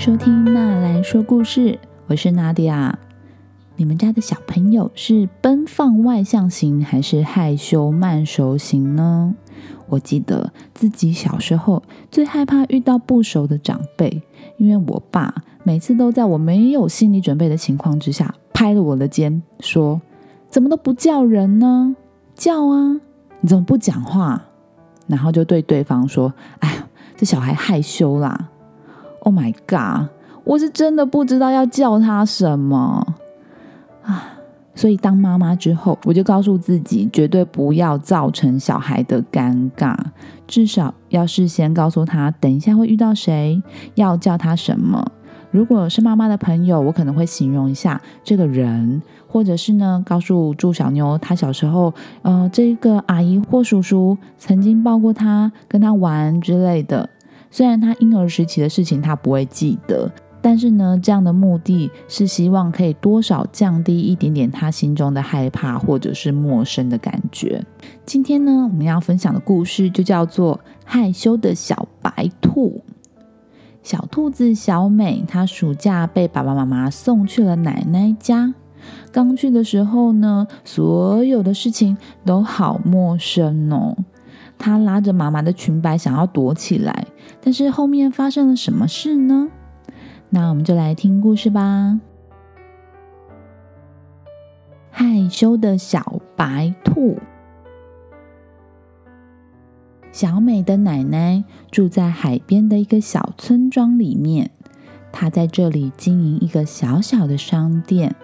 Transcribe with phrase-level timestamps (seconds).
[0.00, 2.98] 收听纳兰说故事，我是娜迪亚。
[3.76, 9.34] 你们家的小朋友是奔放外向型还是害羞慢熟型呢？
[9.90, 14.22] 我记得自己小时候最害怕遇到不熟的长辈，
[14.56, 15.34] 因为我爸
[15.64, 20.00] 每次都在我没有心理准备的情况之下拍了我的肩，说
[20.48, 21.94] ：“怎么都不叫人呢？
[22.34, 22.98] 叫啊！
[23.42, 24.42] 你怎么不讲话？”
[25.06, 26.88] 然后就对对方说：“哎呀，
[27.18, 28.48] 这小孩害羞啦。”
[29.20, 30.08] Oh my god！
[30.44, 33.14] 我是真的不知道要叫他什么
[34.02, 34.38] 啊！
[34.74, 39.94] 所以当妈妈之后，我就告诉自己，绝对不要造成小孩的尴尬，
[40.46, 43.62] 至少要事先告诉他，等一下会遇到谁，
[43.96, 45.04] 要叫他什么。
[45.50, 51.92] 如果是妈妈的朋友，我可能会形容一下这个人，或者是呢，告诉祝小妞，她小时候，
[52.22, 57.10] 呃，这个阿姨或叔叔曾经抱过她，跟她玩之类的。
[57.50, 60.10] 虽然他婴儿时期的事情他不会记得，
[60.40, 67.62] 但是呢，这样的目的是希望可以多少降低一点点他心中的害怕或者是陌生的感觉。
[68.06, 72.80] 今天呢，我们要分享的故事就叫做《害羞的小白兔》。
[73.82, 78.54] 小兔子小美，她暑假被爸爸妈妈送去了奶奶家。
[79.12, 83.96] 刚去的时候呢，所有的事情都好陌生哦。
[84.62, 87.06] 她拉着妈妈的裙摆，想要躲起来，
[87.40, 89.48] 但是后面发生了什么事呢？
[90.28, 91.98] 那我们就来听故事吧。
[94.90, 97.18] 害羞的小白兔，
[100.12, 104.50] 小美的奶奶住在海边的一个小村庄里面，
[105.10, 108.14] 她在这里经营一个小小的商店。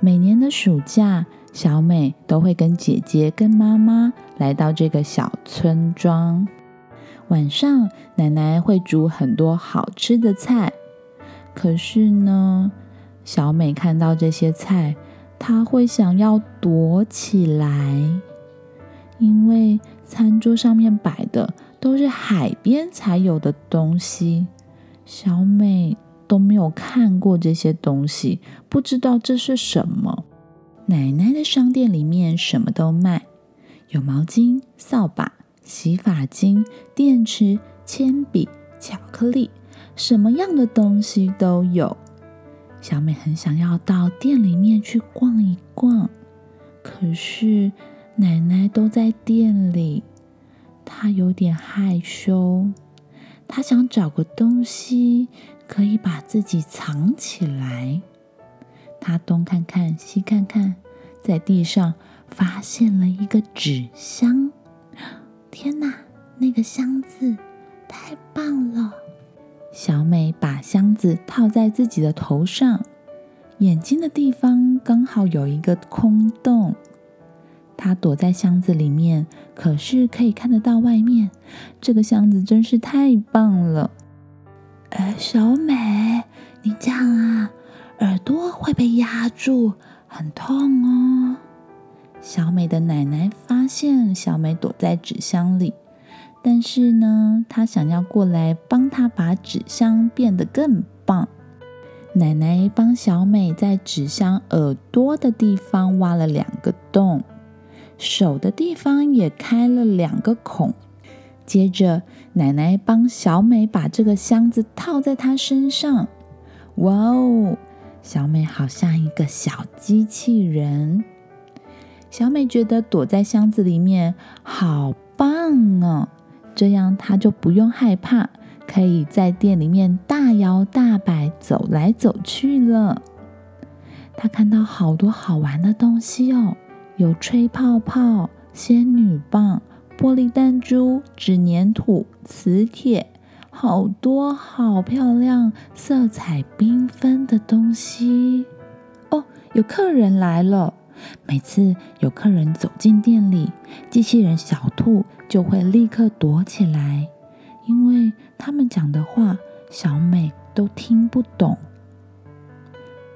[0.00, 1.26] 每年的暑假。
[1.56, 6.46] 小美都会跟姐姐、跟妈妈来到这个小村庄。
[7.28, 10.70] 晚上，奶奶会煮很多好吃的菜。
[11.54, 12.70] 可是呢，
[13.24, 14.94] 小美看到这些菜，
[15.38, 17.66] 她会想要躲起来，
[19.18, 24.46] 因为餐桌上面摆的都是海边才有的东西。
[25.06, 25.96] 小美
[26.28, 30.24] 都没有看过这些东西，不知道这是什么。
[30.88, 33.26] 奶奶的商店里面什么都卖，
[33.88, 36.64] 有毛巾、扫把、洗发精、
[36.94, 38.48] 电池、铅笔、
[38.78, 39.50] 巧克力，
[39.96, 41.96] 什么样的东西都有。
[42.80, 46.08] 小美很想要到店里面去逛一逛，
[46.84, 47.72] 可是
[48.14, 50.04] 奶奶都在店里，
[50.84, 52.68] 她有点害羞。
[53.48, 55.26] 她想找个东西
[55.66, 58.00] 可以把自己藏起来。
[59.06, 60.74] 他东看看，西看看，
[61.22, 61.94] 在地上
[62.26, 64.50] 发现了一个纸箱。
[65.48, 65.94] 天哪，
[66.38, 67.36] 那个箱子
[67.86, 68.92] 太棒了！
[69.72, 72.82] 小美把箱子套在自己的头上，
[73.58, 76.74] 眼睛的地方刚好有一个空洞。
[77.76, 81.30] 她躲在箱子里面，可是可以看得到外面。
[81.80, 83.92] 这个箱子真是太棒了！
[84.90, 86.24] 哎，小美，
[86.62, 87.52] 你这样啊？
[88.00, 89.72] 耳朵会被压住，
[90.06, 91.36] 很痛哦。
[92.20, 95.72] 小美的奶奶发现小美躲在纸箱里，
[96.42, 101.28] 但是呢，她想要过来帮她把纸箱变得更棒。
[102.12, 107.22] 奶奶帮小美在纸箱耳朵的地方挖了两个洞，
[107.98, 110.74] 手的地方也开了两个孔。
[111.44, 112.02] 接着，
[112.32, 116.08] 奶奶帮小美把这个箱子套在她身上。
[116.76, 117.56] 哇哦！
[118.06, 121.02] 小美好像一个小机器人。
[122.08, 126.08] 小美觉得躲在箱子里面好棒哦，
[126.54, 128.28] 这样她就不用害怕，
[128.64, 133.02] 可以在店里面大摇大摆走来走去了。
[134.16, 136.56] 她看到好多好玩的东西哦，
[136.96, 139.60] 有吹泡泡、仙女棒、
[139.98, 143.08] 玻璃弹珠、纸粘土、磁铁。
[143.58, 148.44] 好多好漂亮、色彩缤纷的东西
[149.08, 149.24] 哦！
[149.54, 150.74] 有客人来了。
[151.26, 153.50] 每次有客人走进店里，
[153.88, 157.08] 机器人小兔就会立刻躲起来，
[157.66, 159.38] 因为他们讲的话
[159.70, 161.56] 小美都听不懂。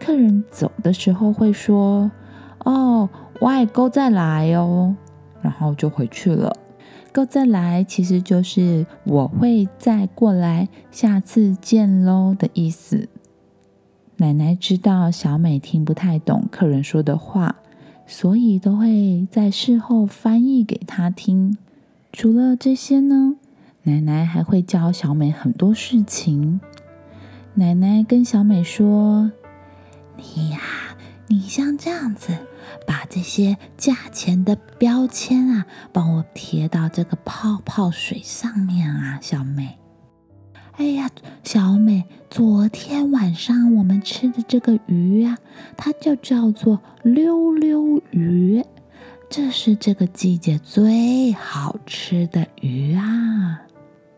[0.00, 2.10] 客人走的时候会说
[2.64, 3.10] ：“哦，
[3.42, 4.96] 外公再来哦。”
[5.42, 6.56] 然后就回去了。
[7.12, 13.08] 够再来，其实就是我会再过来，下次见喽的意思。
[14.16, 17.56] 奶奶知道小美听不太懂客人说的话，
[18.06, 21.56] 所以都会在事后翻译给她听。
[22.12, 23.36] 除了这些呢，
[23.84, 26.60] 奶奶还会教小美很多事情。
[27.54, 29.32] 奶奶跟小美说
[30.16, 30.60] ：“你呀，
[31.28, 32.32] 你像这样子，
[32.86, 39.76] 把这些价钱的标签啊，帮我贴到这个泡泡水上面啊，小美。”
[40.76, 41.10] 哎呀，
[41.44, 45.36] 小美，昨天晚上我们吃的这个鱼啊，
[45.76, 48.64] 它就叫做溜溜鱼，
[49.28, 53.60] 这是这个季节最好吃的鱼啊。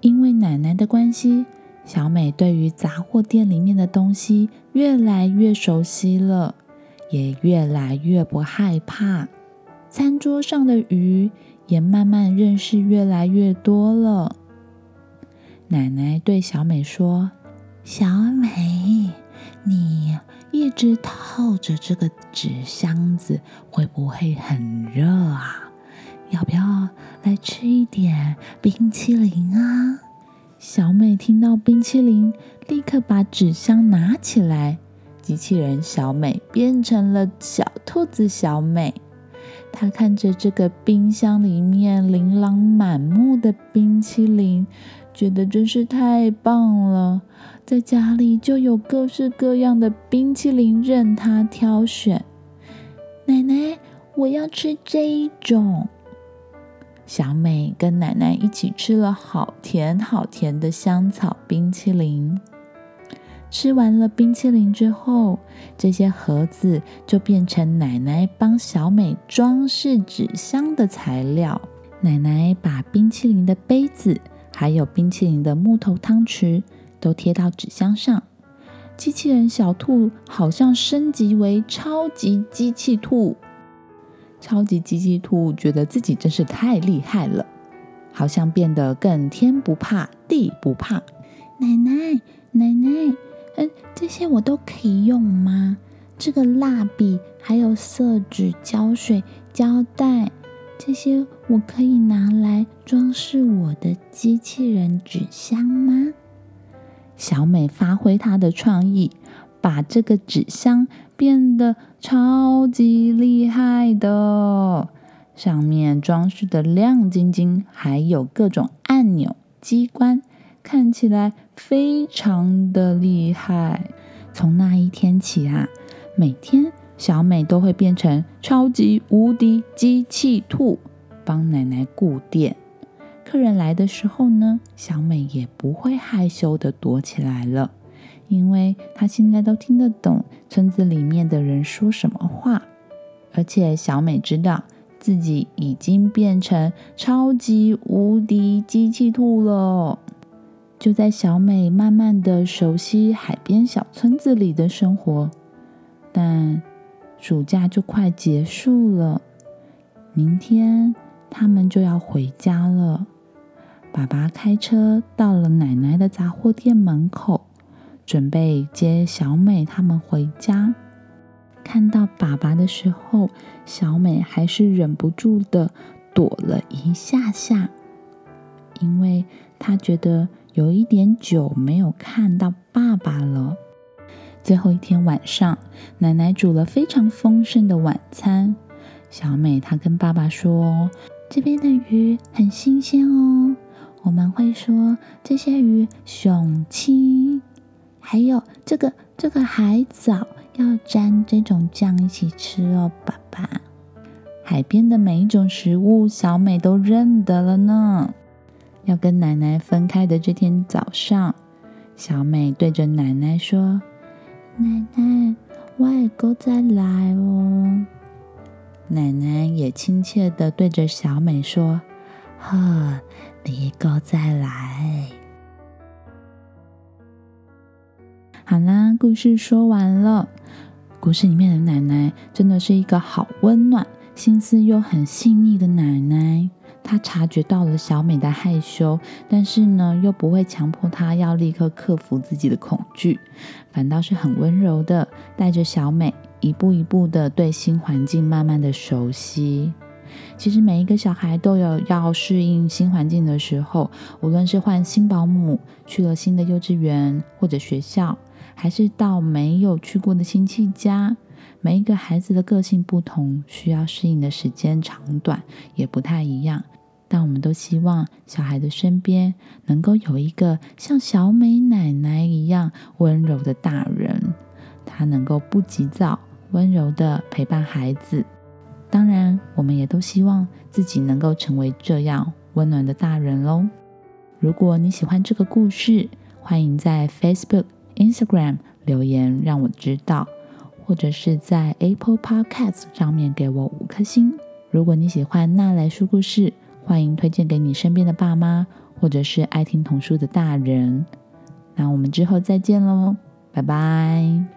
[0.00, 1.44] 因为奶奶的关系，
[1.84, 6.54] 小美对于杂货店里面的东西越来越熟悉了，
[7.10, 9.28] 也越来越不害怕。
[9.88, 11.30] 餐桌上的鱼
[11.66, 14.36] 也慢慢认识越来越多了。
[15.68, 17.30] 奶奶对小美说
[17.82, 19.10] ：“小美，
[19.64, 20.18] 你
[20.50, 25.70] 一直套着这个纸箱子，会不会很热啊？
[26.30, 26.88] 要不要
[27.22, 30.00] 来吃一点冰淇淋啊？”
[30.58, 32.32] 小美听到冰淇淋，
[32.68, 34.78] 立刻把纸箱拿起来。
[35.26, 38.94] 机器人小美变成了小兔子小美，
[39.72, 44.64] 她看着这个冰箱里面琳琅满目的冰淇淋。
[45.12, 47.22] 觉得真是太棒了，
[47.64, 52.24] 在家里就有各式各样的冰淇淋任他挑选。
[53.24, 53.76] 奶奶，
[54.14, 55.88] 我要吃这一种。
[57.04, 62.38] 小美跟奶奶一起吃了好甜好甜的香草冰淇淋。
[63.58, 65.38] 吃完了冰淇淋之后，
[65.78, 71.58] 这些盒子就变成奶奶帮小美装饰纸箱的材料。
[72.02, 74.20] 奶奶把冰淇淋的杯子。
[74.54, 76.62] 还有冰淇淋的木头汤匙
[77.00, 78.22] 都贴到纸箱上。
[78.94, 83.36] 机器人小兔好像升级为超级机器兔。
[84.38, 87.46] 超级机器兔觉得自己真是太厉害了，
[88.12, 90.96] 好像变得更天不怕地不怕。
[91.58, 92.20] 奶奶，
[92.52, 93.16] 奶奶，
[93.98, 95.78] 这些我都可以用吗？
[96.18, 100.30] 这个蜡笔，还有色纸、胶水、胶带。
[100.76, 106.12] 这些我可以拿来装饰我的机器人纸箱吗？
[107.16, 109.10] 小美发挥她的创意，
[109.62, 114.90] 把这个纸箱变得超级厉害的，
[115.34, 120.20] 上面装饰的亮晶晶，还有各种按钮、机关，
[120.62, 123.90] 看起来非常的厉害。
[124.32, 125.68] 从那一天起啊，
[126.14, 126.72] 每天。
[126.98, 130.78] 小美都会变成超级无敌机器兔，
[131.26, 132.56] 帮奶奶顾店。
[133.22, 137.70] 客人来的时候呢，小美也不会害羞的躲起来了，
[138.28, 142.62] 因为她现在都听得懂村子里面的人说什么话。
[143.34, 144.64] 而且小美知道
[144.98, 149.98] 自己已经变成超级无敌机器兔了。
[150.78, 155.30] 就在小美慢慢的熟悉海边小村子里的生活，
[156.12, 156.62] 但。
[157.18, 159.22] 暑假就快结束了，
[160.12, 160.94] 明天
[161.30, 163.06] 他们就要回家了。
[163.90, 167.46] 爸爸开车到了奶奶的杂货店门口，
[168.04, 170.74] 准备接小美他们回家。
[171.64, 173.30] 看到爸爸的时候，
[173.64, 175.70] 小美还是忍不住的
[176.14, 177.70] 躲了一下下，
[178.80, 179.24] 因为
[179.58, 183.58] 她觉得有一点久没有看到爸爸了。
[184.42, 185.58] 最后一天晚上，
[185.98, 188.56] 奶奶煮了非常丰盛的晚餐。
[189.10, 190.90] 小美她跟爸爸说
[191.28, 193.54] ：“这边的鱼很新鲜哦，
[194.00, 197.42] 我们会说这些鱼雄青。
[198.00, 200.26] 还有这个这个海藻
[200.56, 203.60] 要沾这种酱一起吃哦，爸爸。
[204.42, 208.14] 海边的每一种食物，小美都认得了呢。
[208.86, 211.34] 要跟奶奶分开的这天早上，
[211.94, 213.82] 小美对着奶奶说。”
[214.56, 214.66] 奶
[214.96, 215.36] 奶，
[215.76, 217.86] 我也够再来哦。
[218.88, 221.80] 奶奶也亲切的对着小美说
[222.40, 223.00] ：“呵，
[223.44, 225.06] 你够再来。”
[228.44, 230.28] 好啦，故事说完了。
[231.00, 236.48] 故事里面的奶奶真的是一个好温暖、心思又很细腻的奶奶。
[236.86, 243.18] 他察觉到了小美的害羞，但是呢，又不会强迫她要立刻克服自己的恐惧，
[243.72, 249.72] 反倒是很温柔的带着小美一步一步的对新环境慢慢的熟悉。
[250.38, 253.90] 其实每一个小孩都有要适应新环境的时候，
[254.20, 258.16] 无论是换新保姆、去了新的幼稚园或者学校，
[258.54, 261.16] 还是到没有去过的亲戚家。
[261.60, 265.42] 每一个孩子的个性不同，需要适应的时间长短
[265.74, 266.62] 也不太一样。
[267.08, 269.34] 但我们都希望小孩的身边
[269.66, 274.34] 能够有一个像小美奶奶一样温柔的大人，
[274.84, 276.18] 他能够不急躁、
[276.50, 278.24] 温柔的陪伴孩子。
[278.90, 283.66] 当然，我们也都希望自己能够成为这样温暖的大人喽。
[284.38, 286.08] 如果你喜欢这个故事，
[286.40, 287.64] 欢迎在 Facebook、
[287.96, 290.26] Instagram 留言让我知道，
[290.84, 294.32] 或者是在 Apple Podcast 上面给我五颗星。
[294.70, 296.52] 如果你喜欢纳来说故事，
[296.86, 298.64] 欢迎推荐给你身边的爸妈，
[299.00, 301.04] 或者是爱听童书的大人。
[301.74, 303.16] 那我们之后再见喽，
[303.52, 304.55] 拜拜。